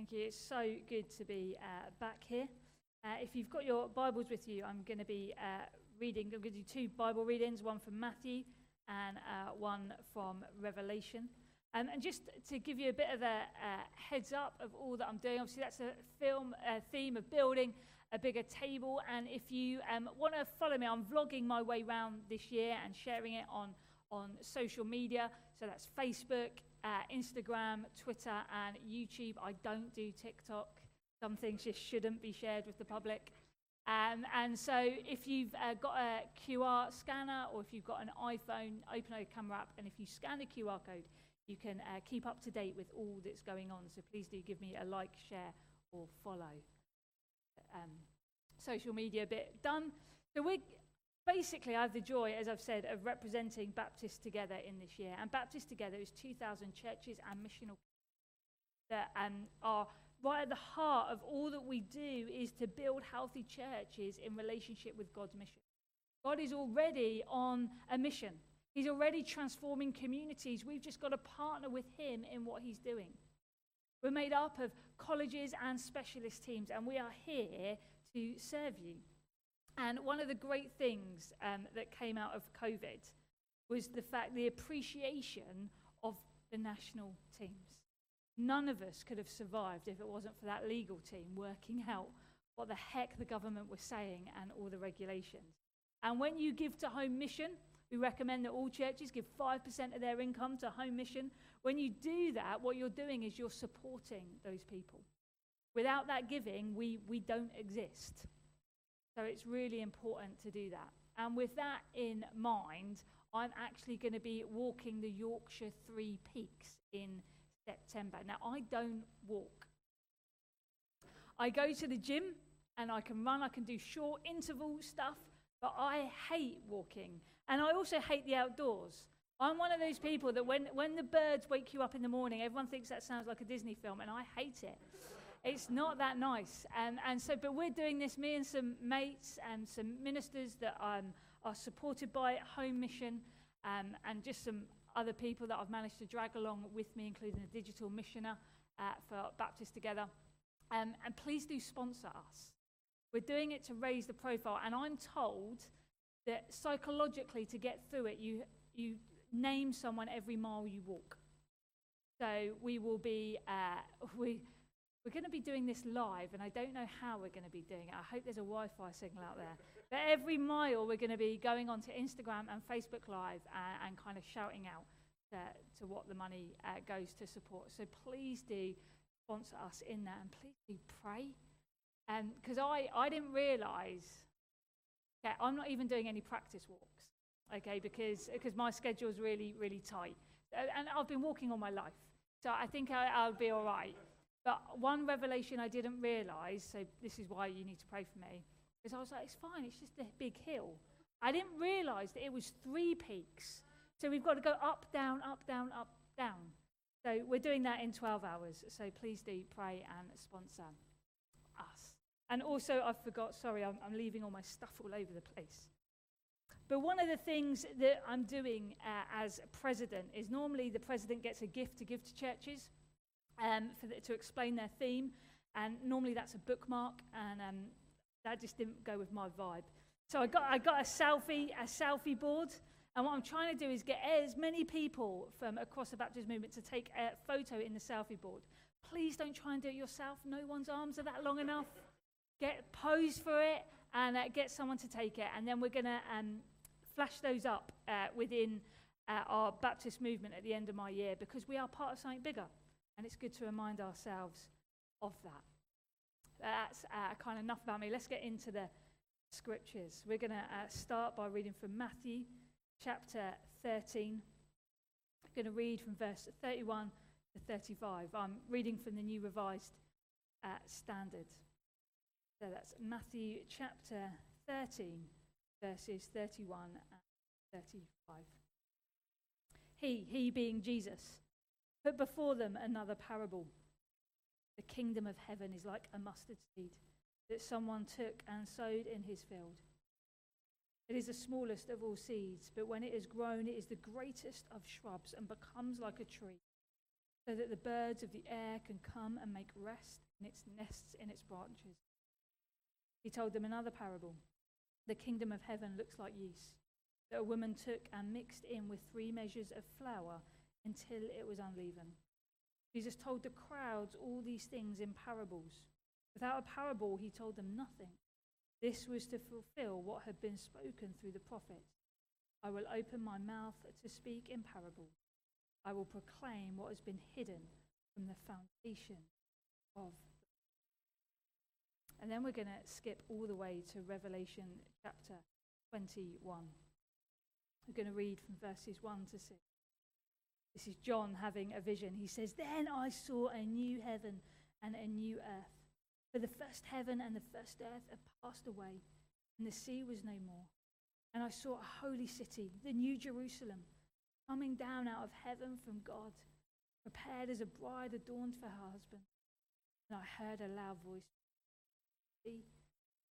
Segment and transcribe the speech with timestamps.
[0.00, 0.28] Thank you.
[0.28, 2.48] It's so good to be uh, back here.
[3.04, 5.66] Uh, if you've got your Bibles with you, I'm going to be uh,
[6.00, 6.30] reading.
[6.32, 8.44] I'm going to do two Bible readings, one from Matthew
[8.88, 11.28] and uh, one from Revelation.
[11.74, 13.42] Um, and just to give you a bit of a
[13.92, 17.74] heads up of all that I'm doing, obviously that's a film a theme of building
[18.10, 19.02] a bigger table.
[19.14, 22.74] And if you um, want to follow me, I'm vlogging my way around this year
[22.82, 23.74] and sharing it on
[24.10, 25.30] on social media.
[25.58, 26.52] So that's Facebook,
[26.84, 29.34] uh, Instagram, Twitter, and YouTube.
[29.42, 30.68] I don't do TikTok.
[31.20, 33.32] Some things just shouldn't be shared with the public.
[33.86, 38.10] Um, and so if you've uh, got a QR scanner or if you've got an
[38.22, 41.04] iPhone, open a camera app, and if you scan the QR code,
[41.48, 43.80] you can uh, keep up to date with all that's going on.
[43.94, 45.52] So please do give me a like, share,
[45.92, 46.54] or follow.
[47.74, 47.90] Um,
[48.56, 49.90] social media bit done.
[50.34, 50.58] So we're
[51.26, 55.14] basically, I have the joy, as I've said, of representing Baptists Together in this year.
[55.20, 57.76] And Baptists Together is 2,000 churches and missional
[58.90, 59.86] that um, are
[60.22, 64.34] right at the heart of all that we do is to build healthy churches in
[64.34, 65.60] relationship with God's mission.
[66.24, 68.34] God is already on a mission.
[68.74, 70.64] He's already transforming communities.
[70.66, 73.08] We've just got to partner with him in what he's doing.
[74.02, 77.76] We're made up of colleges and specialist teams, and we are here
[78.14, 78.94] to serve you.
[79.80, 83.00] And one of the great things um, that came out of COVID
[83.70, 85.70] was the fact, the appreciation
[86.02, 86.16] of
[86.52, 87.78] the national teams.
[88.36, 92.08] None of us could have survived if it wasn't for that legal team working out
[92.56, 95.56] what the heck the government was saying and all the regulations.
[96.02, 97.52] And when you give to home mission,
[97.90, 101.30] we recommend that all churches give 5% of their income to home mission.
[101.62, 105.00] When you do that, what you're doing is you're supporting those people.
[105.74, 108.26] Without that giving, we, we don't exist.
[109.20, 110.88] So it's really important to do that.
[111.18, 113.02] And with that in mind,
[113.34, 117.20] I'm actually going to be walking the Yorkshire Three Peaks in
[117.66, 118.16] September.
[118.26, 119.66] Now, I don't walk.
[121.38, 122.22] I go to the gym
[122.78, 125.18] and I can run, I can do short interval stuff,
[125.60, 127.20] but I hate walking.
[127.50, 129.04] And I also hate the outdoors.
[129.38, 132.08] I'm one of those people that when, when the birds wake you up in the
[132.08, 134.78] morning, everyone thinks that sounds like a Disney film, and I hate it
[135.44, 136.66] it's not that nice.
[136.76, 140.76] Um, and so, but we're doing this, me and some mates and some ministers that
[140.80, 141.14] um,
[141.44, 143.20] are supported by Home Mission
[143.64, 144.62] um, and just some
[144.96, 148.36] other people that I've managed to drag along with me, including a digital missioner
[148.78, 150.04] uh, for Baptist Together.
[150.70, 152.52] Um, and please do sponsor us.
[153.12, 154.60] We're doing it to raise the profile.
[154.64, 155.64] And I'm told
[156.26, 158.42] that psychologically, to get through it, you,
[158.74, 158.96] you
[159.32, 161.16] name someone every mile you walk.
[162.18, 163.80] So we will be, uh,
[164.16, 164.42] we,
[165.04, 167.50] we're going to be doing this live, and I don't know how we're going to
[167.50, 167.94] be doing it.
[167.94, 169.56] I hope there's a Wi Fi signal out there.
[169.90, 173.96] But every mile, we're going to be going onto Instagram and Facebook Live and, and
[173.96, 174.84] kind of shouting out
[175.30, 175.38] to,
[175.78, 177.70] to what the money uh, goes to support.
[177.74, 178.74] So please do
[179.24, 181.28] sponsor us in that, and please do pray.
[182.42, 184.04] Because um, I, I didn't realize,
[185.24, 187.04] okay, I'm not even doing any practice walks,
[187.56, 190.16] okay, because because my schedule is really, really tight.
[190.52, 191.92] And I've been walking all my life.
[192.42, 193.94] So I think I, I'll be all right.
[194.44, 198.18] But one revelation I didn't realize, so this is why you need to pray for
[198.18, 198.44] me,
[198.84, 200.70] is I was like, it's fine, it's just a big hill.
[201.22, 203.62] I didn't realize that it was three peaks.
[204.00, 206.38] So we've got to go up, down, up, down, up, down.
[207.04, 208.64] So we're doing that in 12 hours.
[208.68, 210.64] So please do pray and sponsor
[211.58, 211.94] us.
[212.30, 215.68] And also, I forgot, sorry, I'm, I'm leaving all my stuff all over the place.
[216.68, 221.22] But one of the things that I'm doing uh, as president is normally the president
[221.22, 222.68] gets a gift to give to churches
[223.42, 225.10] um, for the, to explain their theme.
[225.56, 227.56] And normally that's a bookmark, and um,
[228.24, 229.64] that just didn't go with my vibe.
[230.08, 232.48] So I got, I got a selfie, a selfie board.
[232.96, 236.28] And what I'm trying to do is get as many people from across the Baptist
[236.28, 238.42] movement to take a photo in the selfie board.
[238.90, 240.18] Please don't try and do it yourself.
[240.24, 241.66] No one's arms are that long enough.
[242.40, 243.62] Get pose for it
[243.94, 245.26] and uh, get someone to take it.
[245.36, 246.38] And then we're going to um,
[246.96, 248.60] flash those up uh, within
[249.08, 251.98] uh, our Baptist movement at the end of my year because we are part of
[251.98, 252.44] something bigger.
[253.00, 254.36] And it's good to remind ourselves
[255.00, 255.42] of that.
[256.38, 257.88] That's uh, kind of enough about me.
[257.90, 258.68] Let's get into the
[259.30, 260.02] scriptures.
[260.06, 262.24] We're going to uh, start by reading from Matthew
[262.84, 263.22] chapter
[263.62, 264.20] 13.
[265.24, 266.90] I'm going to read from verse 31
[267.32, 268.08] to 35.
[268.14, 269.72] I'm reading from the New Revised
[270.44, 271.24] uh, Standard.
[272.38, 274.10] So that's Matthew chapter
[274.46, 274.98] 13,
[275.64, 276.58] verses 31
[277.54, 278.16] and 35.
[279.80, 281.00] He, he being Jesus,
[281.84, 283.46] Put before them another parable.
[284.56, 286.72] The kingdom of heaven is like a mustard seed
[287.30, 289.56] that someone took and sowed in his field.
[290.88, 293.76] It is the smallest of all seeds, but when it is grown, it is the
[293.76, 296.42] greatest of shrubs and becomes like a tree,
[297.24, 300.94] so that the birds of the air can come and make rest in its nests
[301.00, 301.78] in its branches.
[303.04, 304.16] He told them another parable.
[304.88, 306.56] The kingdom of heaven looks like yeast
[307.10, 310.20] that a woman took and mixed in with three measures of flour
[310.64, 311.96] until it was unleavened.
[312.72, 315.62] Jesus told the crowds all these things in parables.
[316.14, 317.90] Without a parable, he told them nothing.
[318.62, 321.80] This was to fulfill what had been spoken through the prophets.
[322.44, 324.92] I will open my mouth to speak in parables.
[325.64, 327.42] I will proclaim what has been hidden
[327.94, 328.96] from the foundation
[329.76, 329.92] of
[332.02, 334.44] and then we're going to skip all the way to Revelation
[334.82, 335.14] chapter
[335.70, 336.44] 21.
[337.68, 339.49] We're going to read from verses 1 to 6.
[340.54, 341.94] This is John having a vision.
[341.98, 344.20] He says, Then I saw a new heaven
[344.62, 345.54] and a new earth.
[346.12, 348.82] For the first heaven and the first earth had passed away,
[349.38, 350.46] and the sea was no more.
[351.14, 353.60] And I saw a holy city, the new Jerusalem,
[354.28, 356.12] coming down out of heaven from God,
[356.82, 359.02] prepared as a bride adorned for her husband.
[359.88, 361.02] And I heard a loud voice
[362.24, 362.40] the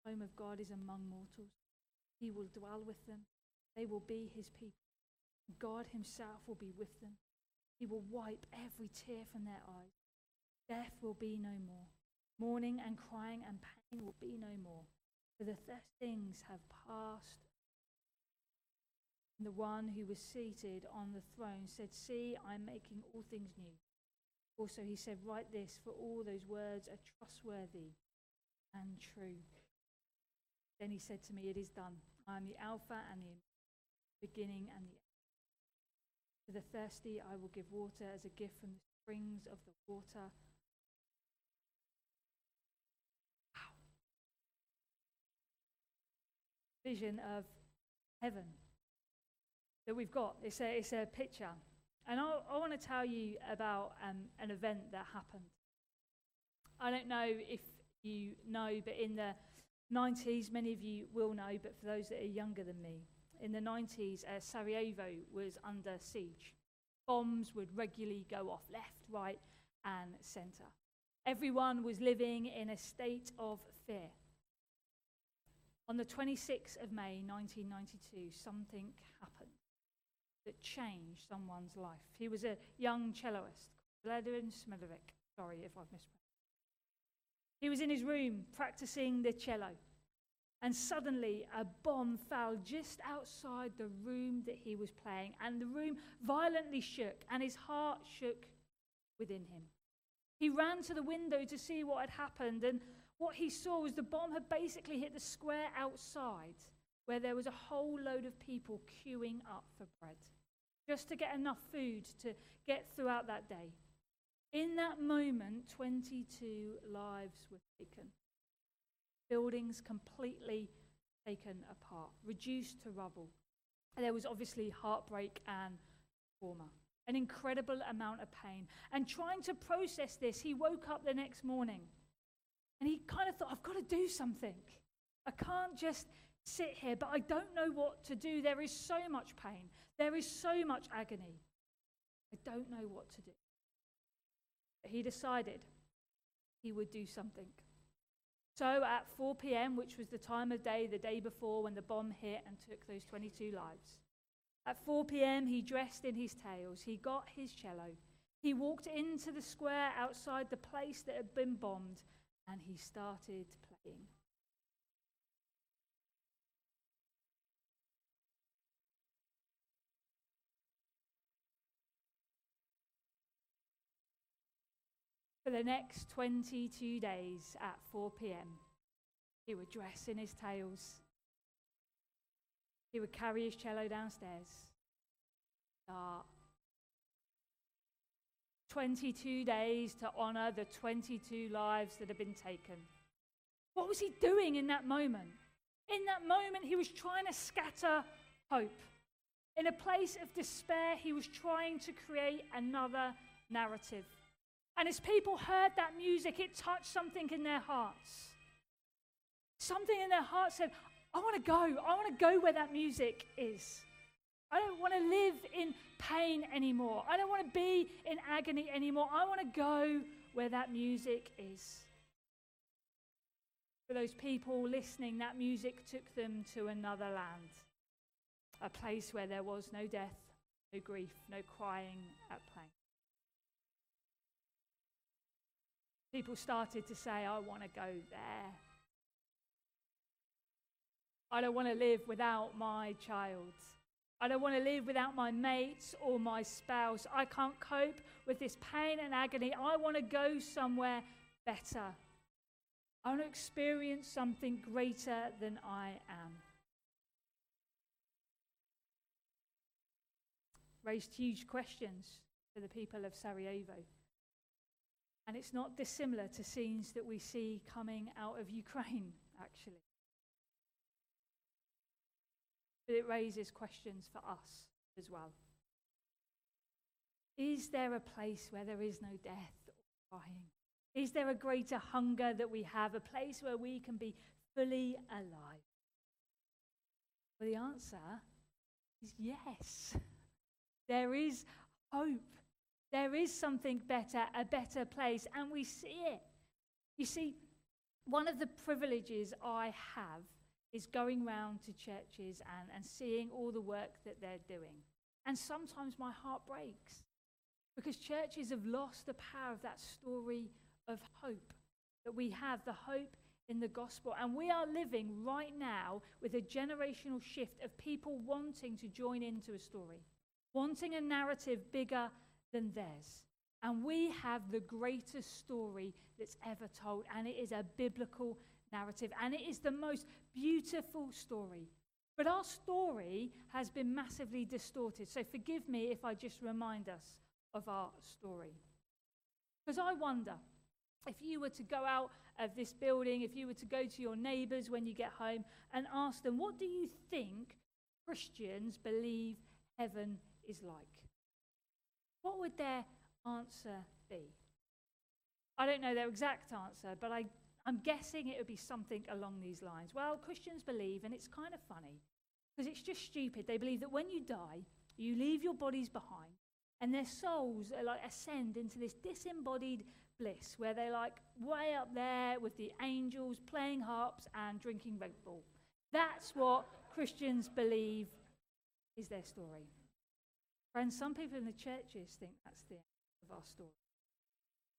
[0.06, 1.54] home of God is among mortals.
[2.20, 3.20] He will dwell with them.
[3.76, 4.74] They will be his people.
[5.60, 7.18] God himself will be with them.
[7.80, 9.96] He will wipe every tear from their eyes.
[10.68, 11.88] Death will be no more.
[12.38, 14.84] Mourning and crying and pain will be no more.
[15.38, 17.48] For the first things have passed.
[19.40, 23.52] And the one who was seated on the throne said, See, I'm making all things
[23.58, 23.72] new.
[24.58, 27.96] Also, he said, Write this, for all those words are trustworthy
[28.76, 29.40] and true.
[30.82, 31.96] Then he said to me, It is done.
[32.28, 33.40] I am the Alpha and the
[34.28, 35.09] beginning and the end.
[36.50, 39.72] To the thirsty, I will give water as a gift from the springs of the
[39.88, 40.32] water.
[43.54, 43.70] Wow.
[46.84, 47.44] Vision of
[48.20, 48.46] heaven
[49.86, 50.38] that we've got.
[50.42, 51.54] It's a, it's a picture.
[52.08, 55.44] And I, I want to tell you about um, an event that happened.
[56.82, 57.60] I don't know if
[58.02, 59.36] you know, but in the
[59.94, 63.04] 90s, many of you will know, but for those that are younger than me,
[63.42, 66.56] in the 90s, uh, Sarajevo was under siege.
[67.08, 69.40] Bombs would regularly go off left, right,
[69.86, 70.72] and centre.
[71.26, 74.10] Everyone was living in a state of fear.
[75.88, 78.90] On the 26th of May 1992, something
[79.20, 79.50] happened
[80.46, 81.98] that changed someone's life.
[82.18, 83.70] He was a young celloist,
[84.04, 85.14] Vladimir Smilovic.
[85.36, 86.20] Sorry if I've mispronounced.
[87.60, 89.70] He was in his room practicing the cello.
[90.62, 95.66] And suddenly, a bomb fell just outside the room that he was playing, and the
[95.66, 98.46] room violently shook, and his heart shook
[99.20, 99.62] within him.
[100.38, 102.82] He ran to the window to see what had happened, and
[103.20, 106.56] what he saw was the bomb had basically hit the square outside,
[107.06, 110.18] where there was a whole load of people queuing up for bread,
[110.88, 112.34] just to get enough food to
[112.68, 113.74] get throughout that day.
[114.52, 118.06] In that moment, 22 lives were taken.
[119.30, 120.70] Buildings completely
[121.26, 123.30] taken apart, reduced to rubble.
[123.96, 125.76] And there was obviously heartbreak and
[126.40, 126.66] trauma,
[127.08, 128.68] an incredible amount of pain.
[128.94, 131.82] And trying to process this, he woke up the next morning
[132.80, 134.56] and he kind of thought, I've got to do something.
[135.28, 136.08] I can't just
[136.46, 138.42] sit here, but I don't know what to do.
[138.42, 141.40] There is so much pain, there is so much agony.
[142.34, 143.32] I don't know what to do
[144.88, 145.60] he decided
[146.62, 147.46] he would do something.
[148.60, 151.82] So at 4 p.m., which was the time of day the day before when the
[151.82, 154.00] bomb hit and took those 22 lives,
[154.66, 157.96] at 4 p.m., he dressed in his tails, he got his cello,
[158.42, 162.02] he walked into the square outside the place that had been bombed,
[162.50, 163.46] and he started
[163.82, 164.02] playing.
[175.50, 178.60] For the next 22 days at 4 p.m.,
[179.48, 181.02] he would dress in his tails.
[182.94, 184.48] He would carry his cello downstairs.
[185.86, 186.28] Start.
[188.70, 192.76] 22 days to honor the 22 lives that had been taken.
[193.74, 195.32] What was he doing in that moment?
[195.92, 198.04] In that moment, he was trying to scatter
[198.52, 198.82] hope.
[199.58, 203.16] In a place of despair, he was trying to create another
[203.50, 204.06] narrative.
[204.80, 208.30] And as people heard that music, it touched something in their hearts.
[209.60, 210.72] Something in their hearts said,
[211.14, 211.76] I want to go.
[211.86, 213.82] I want to go where that music is.
[214.54, 217.04] I don't want to live in pain anymore.
[217.10, 219.10] I don't want to be in agony anymore.
[219.12, 220.00] I want to go
[220.34, 221.82] where that music is.
[223.90, 227.52] For those people listening, that music took them to another land,
[228.62, 230.18] a place where there was no death,
[230.72, 232.00] no grief, no crying
[232.32, 232.79] at pain.
[236.12, 238.52] People started to say, I want to go there.
[241.32, 243.54] I don't want to live without my child.
[244.22, 247.06] I don't want to live without my mates or my spouse.
[247.14, 247.96] I can't cope
[248.28, 249.54] with this pain and agony.
[249.54, 251.02] I want to go somewhere
[251.46, 251.86] better.
[253.06, 256.34] I want to experience something greater than I am.
[260.84, 262.20] Raised huge questions
[262.54, 263.74] for the people of Sarajevo.
[265.30, 269.84] And it's not dissimilar to scenes that we see coming out of Ukraine, actually.
[272.88, 274.66] But it raises questions for us
[274.98, 275.32] as well.
[277.38, 279.74] Is there a place where there is no death or
[280.10, 280.46] crying?
[280.96, 284.16] Is there a greater hunger that we have, a place where we can be
[284.56, 285.68] fully alive?
[287.40, 288.24] Well, the answer
[289.04, 289.96] is yes.
[290.88, 291.46] There is
[291.92, 292.34] hope.
[292.92, 296.22] There is something better, a better place, and we see it.
[296.98, 297.36] You see,
[298.06, 300.24] one of the privileges I have
[300.74, 304.82] is going round to churches and, and seeing all the work that they're doing.
[305.26, 307.04] And sometimes my heart breaks
[307.76, 310.50] because churches have lost the power of that story
[310.88, 311.54] of hope
[312.06, 313.16] that we have, the hope
[313.48, 314.16] in the gospel.
[314.20, 319.24] And we are living right now with a generational shift of people wanting to join
[319.24, 320.02] into a story,
[320.54, 322.10] wanting a narrative bigger
[322.52, 323.24] than theirs.
[323.62, 328.38] And we have the greatest story that's ever told, and it is a biblical
[328.72, 331.68] narrative, and it is the most beautiful story.
[332.18, 335.10] But our story has been massively distorted.
[335.10, 337.18] So forgive me if I just remind us
[337.54, 338.54] of our story.
[339.66, 340.34] Because I wonder
[341.08, 344.02] if you were to go out of this building, if you were to go to
[344.02, 347.56] your neighbours when you get home and ask them, what do you think
[348.06, 349.38] Christians believe
[349.78, 350.99] heaven is like?
[352.22, 352.86] What would their
[353.26, 354.34] answer be?
[355.58, 357.26] I don't know their exact answer, but I,
[357.66, 359.92] I'm guessing it would be something along these lines.
[359.94, 362.00] Well, Christians believe, and it's kind of funny,
[362.56, 363.46] because it's just stupid.
[363.48, 364.66] They believe that when you die,
[364.98, 366.32] you leave your bodies behind,
[366.82, 369.84] and their souls are like ascend into this disembodied
[370.20, 375.12] bliss where they're like way up there with the angels playing harps and drinking Red
[375.24, 375.44] Bull.
[375.92, 378.08] That's what Christians believe
[378.98, 379.68] is their story.
[380.74, 382.84] Friends, some people in the churches think that's the end
[383.28, 383.70] of our story.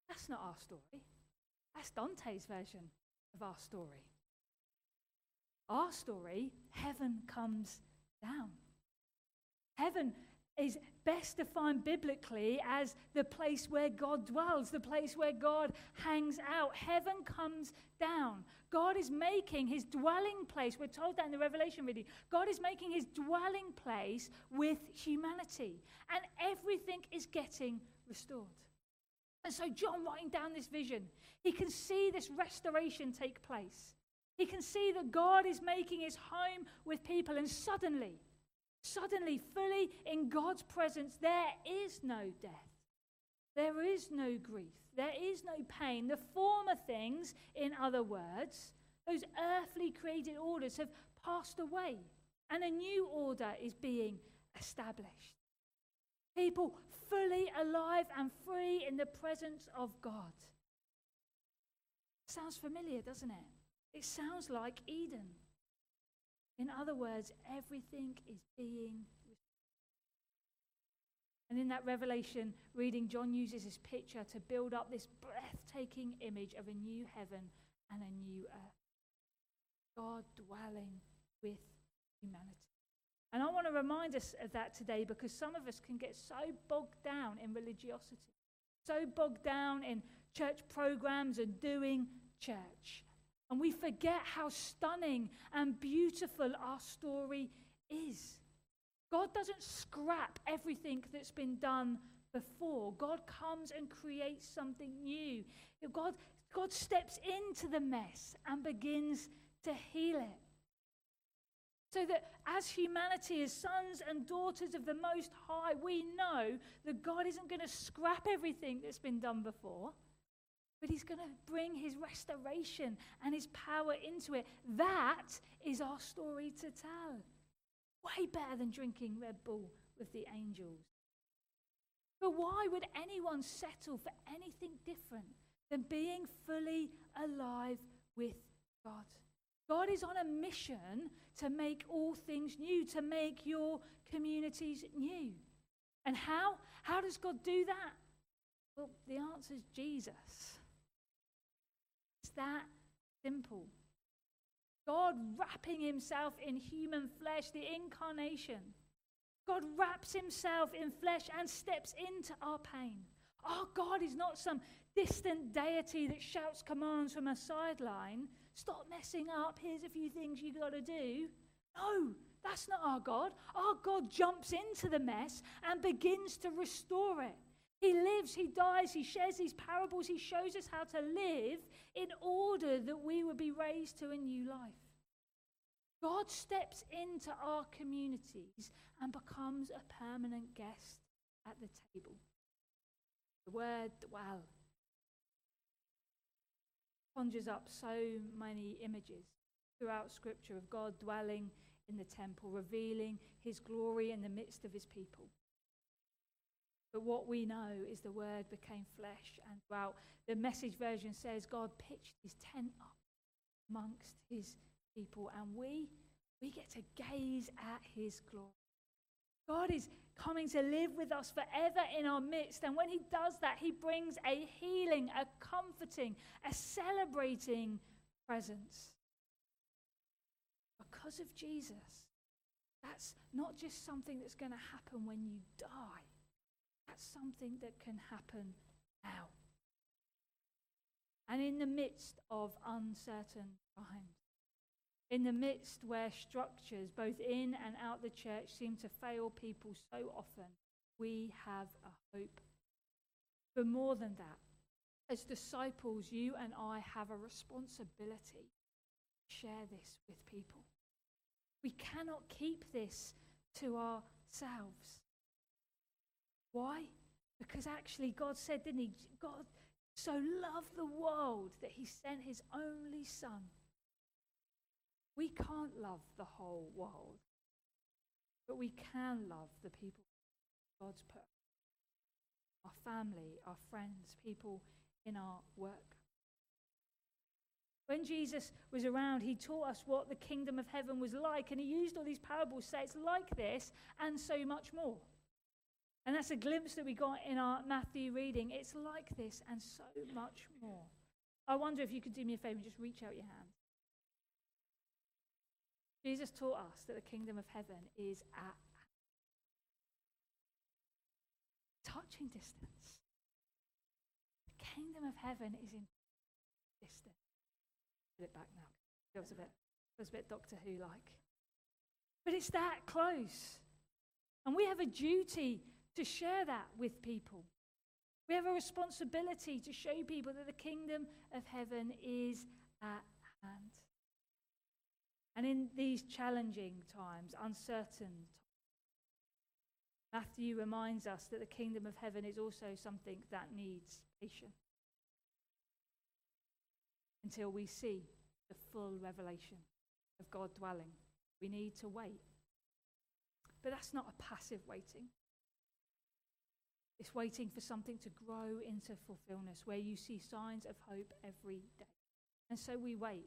[0.09, 1.03] That's not our story.
[1.75, 2.91] That's Dante's version
[3.35, 4.05] of our story.
[5.69, 7.81] Our story, heaven comes
[8.23, 8.51] down.
[9.77, 10.13] Heaven
[10.59, 16.39] is best defined biblically as the place where God dwells, the place where God hangs
[16.49, 16.75] out.
[16.77, 18.45] Heaven comes down.
[18.71, 20.79] God is making his dwelling place.
[20.79, 22.05] We're told that in the Revelation reading.
[22.31, 25.83] God is making his dwelling place with humanity,
[26.15, 28.47] and everything is getting restored.
[29.45, 31.03] And so, John, writing down this vision,
[31.43, 33.95] he can see this restoration take place.
[34.37, 38.21] He can see that God is making his home with people, and suddenly,
[38.83, 41.53] Suddenly, fully in God's presence, there
[41.85, 42.53] is no death.
[43.55, 44.73] There is no grief.
[44.97, 46.09] There is no pain.
[46.09, 48.73] The former things, in other words,
[49.07, 50.91] those earthly created orders have
[51.25, 51.99] passed away,
[52.51, 54.19] and a new order is being
[54.59, 55.37] established.
[56.37, 60.33] People fully alive and free in the presence of God.
[62.27, 63.99] Sounds familiar, doesn't it?
[63.99, 65.27] It sounds like Eden.
[66.61, 69.07] In other words, everything is being
[71.51, 76.55] and in that Revelation reading, John uses this picture to build up this breathtaking image
[76.55, 77.41] of a new heaven
[77.93, 79.97] and a new earth.
[79.97, 81.01] God dwelling
[81.43, 81.59] with
[82.21, 82.55] humanity.
[83.33, 86.17] And I want to remind us of that today because some of us can get
[86.17, 86.37] so
[86.69, 88.19] bogged down in religiosity,
[88.87, 90.03] so bogged down in
[90.37, 92.07] church programs and doing
[92.39, 93.05] church.
[93.51, 97.51] And we forget how stunning and beautiful our story
[97.91, 98.37] is.
[99.11, 101.99] God doesn't scrap everything that's been done
[102.33, 102.93] before.
[102.93, 105.43] God comes and creates something new.
[105.93, 106.15] God,
[106.55, 109.29] God steps into the mess and begins
[109.65, 110.39] to heal it.
[111.93, 117.03] So that as humanity, as sons and daughters of the Most High, we know that
[117.03, 119.91] God isn't going to scrap everything that's been done before
[120.81, 124.47] but he's going to bring his restoration and his power into it.
[124.77, 125.29] That
[125.65, 127.23] is our story to tell.
[128.03, 130.81] Way better than drinking Red Bull with the angels.
[132.21, 135.25] But why would anyone settle for anything different
[135.71, 136.91] than being fully
[137.23, 137.79] alive
[138.17, 138.37] with
[138.85, 139.05] God?
[139.69, 145.31] God is on a mission to make all things new, to make your communities new.
[146.07, 146.57] And how?
[146.83, 147.93] How does God do that?
[148.77, 150.55] Well, the answer is Jesus.
[152.31, 152.63] It's that
[153.25, 153.67] simple.
[154.87, 158.61] God wrapping himself in human flesh, the incarnation.
[159.49, 162.99] God wraps himself in flesh and steps into our pain.
[163.45, 164.61] Our God is not some
[164.95, 168.29] distant deity that shouts commands from a sideline.
[168.55, 169.59] Stop messing up.
[169.61, 171.27] Here's a few things you got to do.
[171.77, 172.13] No,
[172.45, 173.33] that's not our God.
[173.57, 177.37] Our God jumps into the mess and begins to restore it.
[177.81, 181.61] He lives, he dies, he shares these parables, he shows us how to live
[181.95, 184.75] in order that we would be raised to a new life.
[186.03, 188.71] God steps into our communities
[189.01, 190.99] and becomes a permanent guest
[191.47, 192.17] at the table.
[193.47, 194.45] The word dwell
[197.17, 197.95] conjures up so
[198.39, 199.25] many images
[199.79, 201.51] throughout Scripture of God dwelling
[201.89, 205.25] in the temple, revealing his glory in the midst of his people.
[206.93, 209.95] But what we know is the word became flesh and throughout
[210.27, 212.97] the message version says God pitched his tent up
[213.71, 214.57] amongst his
[214.95, 215.89] people and we
[216.43, 218.47] we get to gaze at his glory.
[219.47, 223.35] God is coming to live with us forever in our midst and when he does
[223.41, 226.17] that he brings a healing, a comforting,
[226.49, 227.79] a celebrating
[228.27, 228.93] presence.
[230.79, 232.07] Because of Jesus,
[232.83, 236.10] that's not just something that's going to happen when you die.
[236.91, 238.55] That's something that can happen
[239.05, 239.29] now.
[241.29, 244.17] And in the midst of uncertain times,
[245.13, 249.71] in the midst where structures, both in and out the church, seem to fail people
[249.93, 250.51] so often,
[250.99, 252.41] we have a hope.
[253.55, 258.51] But more than that, as disciples, you and I have a responsibility
[259.23, 260.63] to share this with people.
[261.63, 263.15] We cannot keep this
[263.61, 265.01] to ourselves.
[266.53, 266.83] Why?
[267.39, 268.93] Because actually, God said, didn't He?
[269.21, 269.47] God
[269.95, 273.49] so loved the world that He sent His only Son.
[275.17, 277.19] We can't love the whole world,
[278.49, 280.05] but we can love the people
[280.81, 281.23] God's put
[282.65, 284.63] our family, our friends, people
[285.05, 285.97] in our work.
[287.87, 291.59] When Jesus was around, he taught us what the kingdom of heaven was like, and
[291.59, 294.97] he used all these parables to say it's like this and so much more.
[296.07, 298.51] And that's a glimpse that we got in our Matthew reading.
[298.53, 299.85] It's like this and so
[300.15, 300.85] much more.
[301.47, 303.51] I wonder if you could do me a favor and just reach out your hand.
[306.05, 308.57] Jesus taught us that the kingdom of heaven is at
[311.85, 313.03] touching distance.
[314.47, 315.85] The kingdom of heaven is in
[316.81, 317.15] distance.
[318.17, 319.21] Put it back now.
[319.21, 321.13] Was a bit, it was a bit Doctor Who like.
[322.25, 323.59] But it's that close.
[324.47, 325.63] And we have a duty
[325.97, 327.45] to share that with people.
[328.29, 332.47] We have a responsibility to show people that the kingdom of heaven is
[332.83, 333.03] at
[333.43, 333.73] hand.
[335.37, 338.41] And in these challenging times, uncertain times,
[340.13, 344.57] Matthew reminds us that the kingdom of heaven is also something that needs patience
[347.25, 348.03] until we see
[348.49, 349.57] the full revelation
[350.19, 350.91] of God dwelling.
[351.41, 352.23] We need to wait.
[353.63, 355.05] But that's not a passive waiting.
[357.01, 361.63] It's waiting for something to grow into fulfillment where you see signs of hope every
[361.79, 361.87] day.
[362.51, 363.25] And so we wait.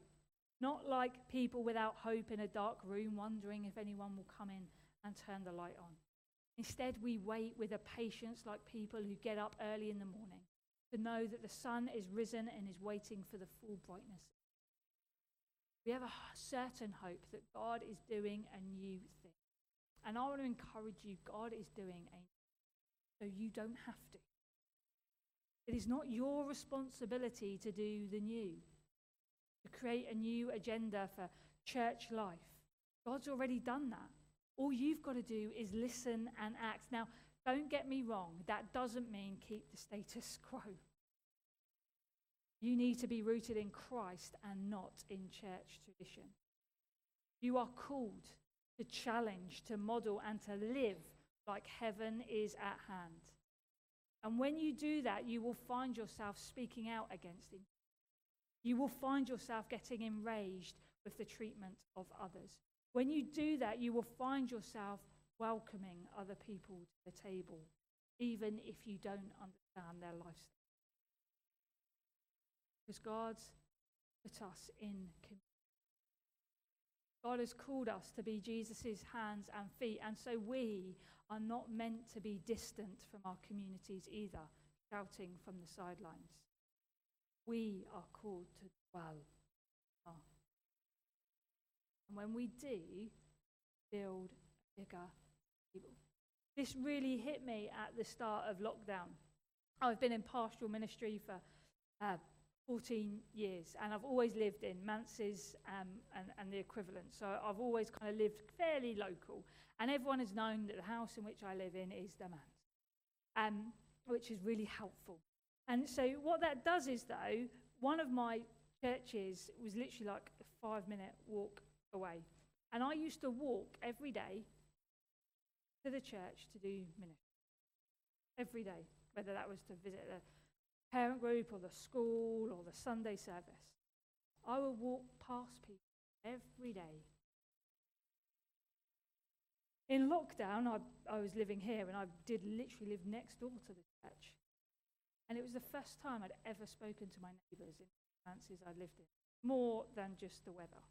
[0.60, 4.62] Not like people without hope in a dark room wondering if anyone will come in
[5.04, 5.90] and turn the light on.
[6.56, 10.40] Instead, we wait with a patience like people who get up early in the morning
[10.92, 14.22] to know that the sun is risen and is waiting for the full brightness.
[15.84, 19.32] We have a certain hope that God is doing a new thing.
[20.06, 22.33] And I want to encourage you God is doing a
[23.18, 24.18] so you don't have to.
[25.66, 28.52] It is not your responsibility to do the new,
[29.62, 31.28] to create a new agenda for
[31.64, 32.38] church life.
[33.06, 34.10] God's already done that.
[34.56, 36.92] All you've got to do is listen and act.
[36.92, 37.08] Now,
[37.46, 40.60] don't get me wrong, that doesn't mean keep the status quo.
[42.60, 46.22] You need to be rooted in Christ and not in church tradition.
[47.42, 48.26] You are called
[48.78, 50.96] to challenge, to model, and to live
[51.46, 53.22] like heaven is at hand.
[54.22, 57.60] And when you do that, you will find yourself speaking out against him.
[58.62, 62.56] You will find yourself getting enraged with the treatment of others.
[62.94, 65.00] When you do that, you will find yourself
[65.38, 67.60] welcoming other people to the table,
[68.18, 70.54] even if you don't understand their lifestyle.
[72.86, 73.42] Because God's
[74.22, 75.08] put us in.
[77.22, 80.96] God has called us to be Jesus' hands and feet, and so we
[81.30, 84.46] are not meant to be distant from our communities either,
[84.90, 86.40] shouting from the sidelines.
[87.46, 89.24] We are called to dwell.
[92.08, 92.78] And when we do,
[93.90, 95.06] build a bigger
[95.72, 95.88] table.
[96.56, 99.08] This really hit me at the start of lockdown.
[99.80, 101.40] I've been in pastoral ministry for
[102.00, 102.16] uh,
[102.66, 107.06] 14 years, and I've always lived in Manses um, and, and the equivalent.
[107.10, 109.44] So I've always kind of lived fairly local,
[109.80, 112.64] and everyone has known that the house in which I live in is the Manse,
[113.36, 113.72] um,
[114.06, 115.18] which is really helpful.
[115.68, 117.46] And so what that does is, though,
[117.80, 118.40] one of my
[118.80, 122.22] churches was literally like a five-minute walk away,
[122.72, 124.44] and I used to walk every day
[125.84, 127.34] to the church to do ministry
[128.38, 130.20] every day, whether that was to visit the
[130.94, 133.66] parent group or the school or the Sunday service.
[134.46, 135.90] I would walk past people
[136.24, 137.02] every day.
[139.88, 140.78] In lockdown, I,
[141.10, 144.32] I was living here and I did literally live next door to the church.
[145.28, 148.62] And it was the first time I'd ever spoken to my neighbours in the fancies
[148.64, 149.10] I lived in,
[149.42, 150.84] more than just the weather.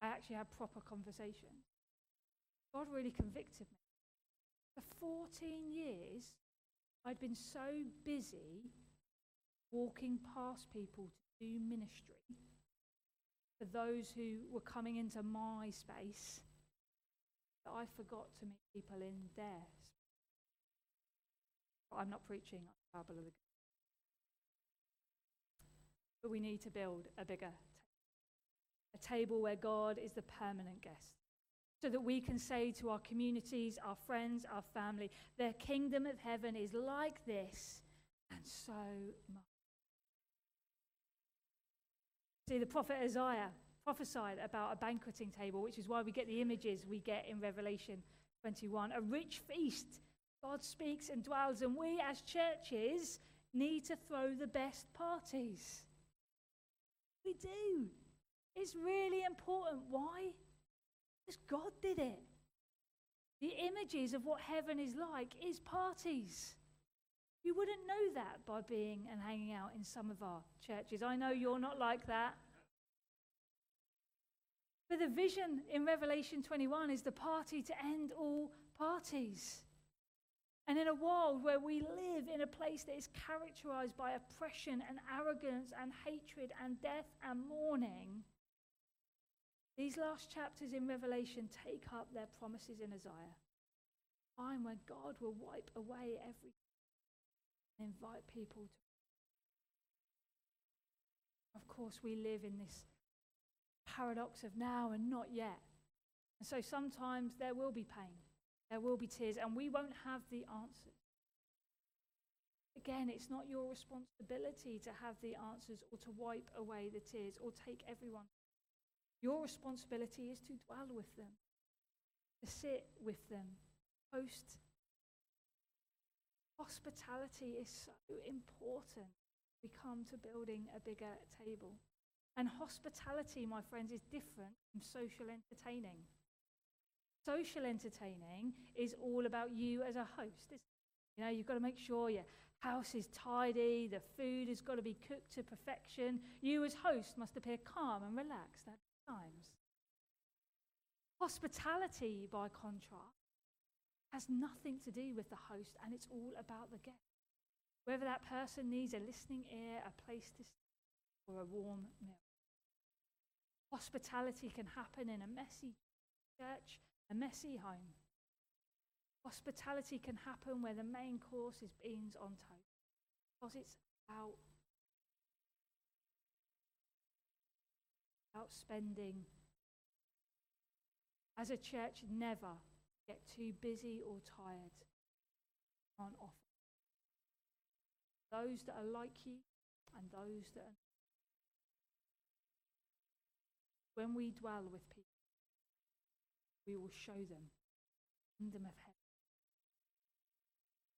[0.00, 1.66] I actually had proper conversations.
[2.72, 3.78] God really convicted me.
[4.74, 6.32] For 14 years,
[7.06, 8.70] I'd been so busy
[9.72, 12.14] walking past people to do ministry
[13.58, 16.40] for those who were coming into my space
[17.64, 19.46] that I forgot to meet people in theirs.
[21.96, 23.32] I'm not preaching on the parable of the
[26.22, 27.56] but we need to build a bigger table.
[28.94, 31.19] A table where God is the permanent guest
[31.82, 36.18] so that we can say to our communities, our friends, our family, their kingdom of
[36.18, 37.82] heaven is like this
[38.30, 38.72] and so
[39.32, 39.44] much.
[42.48, 43.50] See, the prophet Isaiah
[43.84, 47.40] prophesied about a banqueting table, which is why we get the images we get in
[47.40, 48.02] Revelation
[48.42, 48.92] 21.
[48.92, 50.00] A rich feast.
[50.42, 53.20] God speaks and dwells, and we as churches
[53.52, 55.82] need to throw the best parties.
[57.24, 57.86] We do.
[58.56, 59.82] It's really important.
[59.90, 60.30] Why?
[61.30, 62.18] Because God did it.
[63.40, 66.54] The images of what heaven is like is parties.
[67.44, 71.02] You wouldn't know that by being and hanging out in some of our churches.
[71.02, 72.34] I know you're not like that.
[74.88, 79.60] But the vision in Revelation 21 is the party to end all parties.
[80.66, 84.82] And in a world where we live in a place that is characterized by oppression
[84.88, 88.24] and arrogance and hatred and death and mourning,
[89.76, 93.36] these last chapters in Revelation take up their promises in Isaiah.
[94.36, 96.54] Time when God will wipe away every
[97.78, 98.80] and invite people to.
[101.56, 102.84] Of course, we live in this
[103.86, 105.58] paradox of now and not yet.
[106.38, 108.16] And so sometimes there will be pain,
[108.70, 111.00] there will be tears, and we won't have the answers.
[112.76, 117.34] Again, it's not your responsibility to have the answers or to wipe away the tears
[117.42, 118.24] or take everyone
[119.22, 121.32] your responsibility is to dwell with them,
[122.40, 123.44] to sit with them,
[124.12, 124.58] host.
[126.58, 127.92] Hospitality is so
[128.26, 129.06] important.
[129.62, 131.12] We come to building a bigger
[131.44, 131.72] table.
[132.36, 135.96] And hospitality, my friends, is different from social entertaining.
[137.24, 140.52] Social entertaining is all about you as a host.
[141.16, 142.24] You know, you've got to make sure your
[142.60, 146.20] house is tidy, the food has got to be cooked to perfection.
[146.40, 148.68] You, as host, must appear calm and relaxed
[149.10, 149.50] times.
[151.18, 153.34] Hospitality, by contrast,
[154.12, 157.18] has nothing to do with the host and it's all about the guest.
[157.84, 160.70] Whether that person needs a listening ear, a place to stay,
[161.26, 162.18] or a warm meal.
[163.70, 165.74] Hospitality can happen in a messy
[166.38, 167.94] church, a messy home.
[169.24, 172.82] Hospitality can happen where the main course is beans on toast
[173.30, 173.76] because it's
[174.08, 174.34] about
[178.40, 179.14] about spending.
[181.38, 182.56] As a church, never
[183.06, 184.70] get too busy or tired
[185.98, 186.32] on offer.
[188.32, 189.36] Those that are like you
[189.96, 190.80] and those that are.
[193.94, 195.04] When we dwell with people,
[196.66, 197.44] we will show them
[198.22, 198.94] the kingdom of heaven.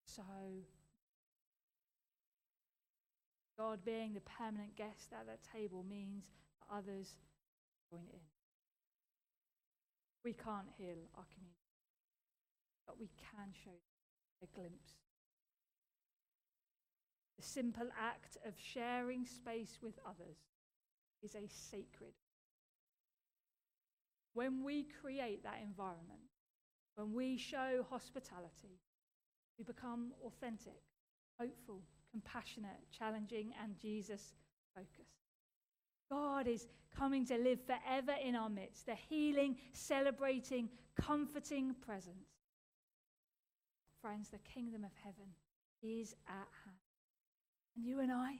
[0.04, 0.22] So,
[3.58, 6.30] God being the permanent guest at that table means
[6.70, 7.16] others
[7.92, 8.26] join in.
[10.24, 11.76] We can't heal our community,
[12.86, 13.76] but we can show
[14.42, 14.92] a glimpse.
[17.36, 20.38] The simple act of sharing space with others
[21.22, 22.14] is a sacred.
[24.34, 26.30] When we create that environment,
[26.94, 28.80] when we show hospitality,
[29.58, 30.80] we become authentic,
[31.38, 34.34] hopeful, compassionate, challenging, and Jesus
[34.74, 35.21] focused.
[36.12, 40.68] God is coming to live forever in our midst, the healing, celebrating,
[41.00, 42.28] comforting presence.
[44.02, 45.32] Friends, the kingdom of heaven
[45.82, 46.76] is at hand.
[47.76, 48.34] And you and I,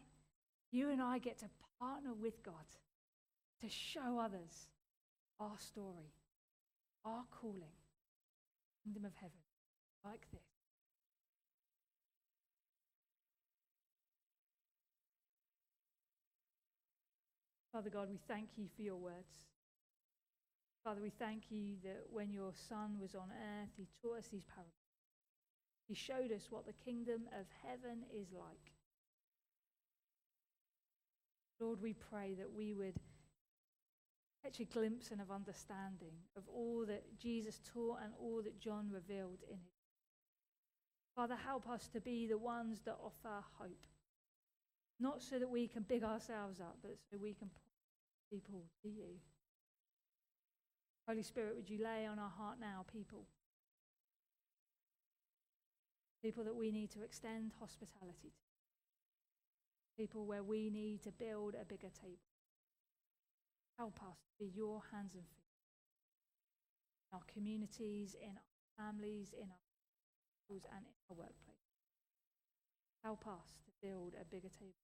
[0.70, 1.46] you and I get to
[1.80, 2.54] partner with God
[3.62, 4.68] to show others
[5.40, 6.12] our story,
[7.06, 7.72] our calling,
[8.84, 9.40] kingdom of heaven,
[10.04, 10.51] like this.
[17.72, 19.48] Father God, we thank you for your words.
[20.84, 24.44] Father, we thank you that when your Son was on earth, he taught us these
[24.44, 24.74] parables.
[25.88, 28.72] He showed us what the kingdom of heaven is like.
[31.60, 32.96] Lord, we pray that we would
[34.42, 38.90] catch a glimpse and of understanding of all that Jesus taught and all that John
[38.90, 39.72] revealed in it.
[41.14, 43.86] Father, help us to be the ones that offer hope.
[45.02, 48.88] Not so that we can big ourselves up, but so we can point people to
[48.88, 49.18] you.
[51.08, 53.26] Holy Spirit, would you lay on our heart now people?
[56.22, 58.46] People that we need to extend hospitality to.
[59.98, 62.30] People where we need to build a bigger table.
[63.76, 65.50] Help us to be your hands and feet.
[67.10, 69.62] In our communities, in our families, in our
[70.44, 71.66] schools, and in our workplace.
[73.02, 74.81] Help us to build a bigger table.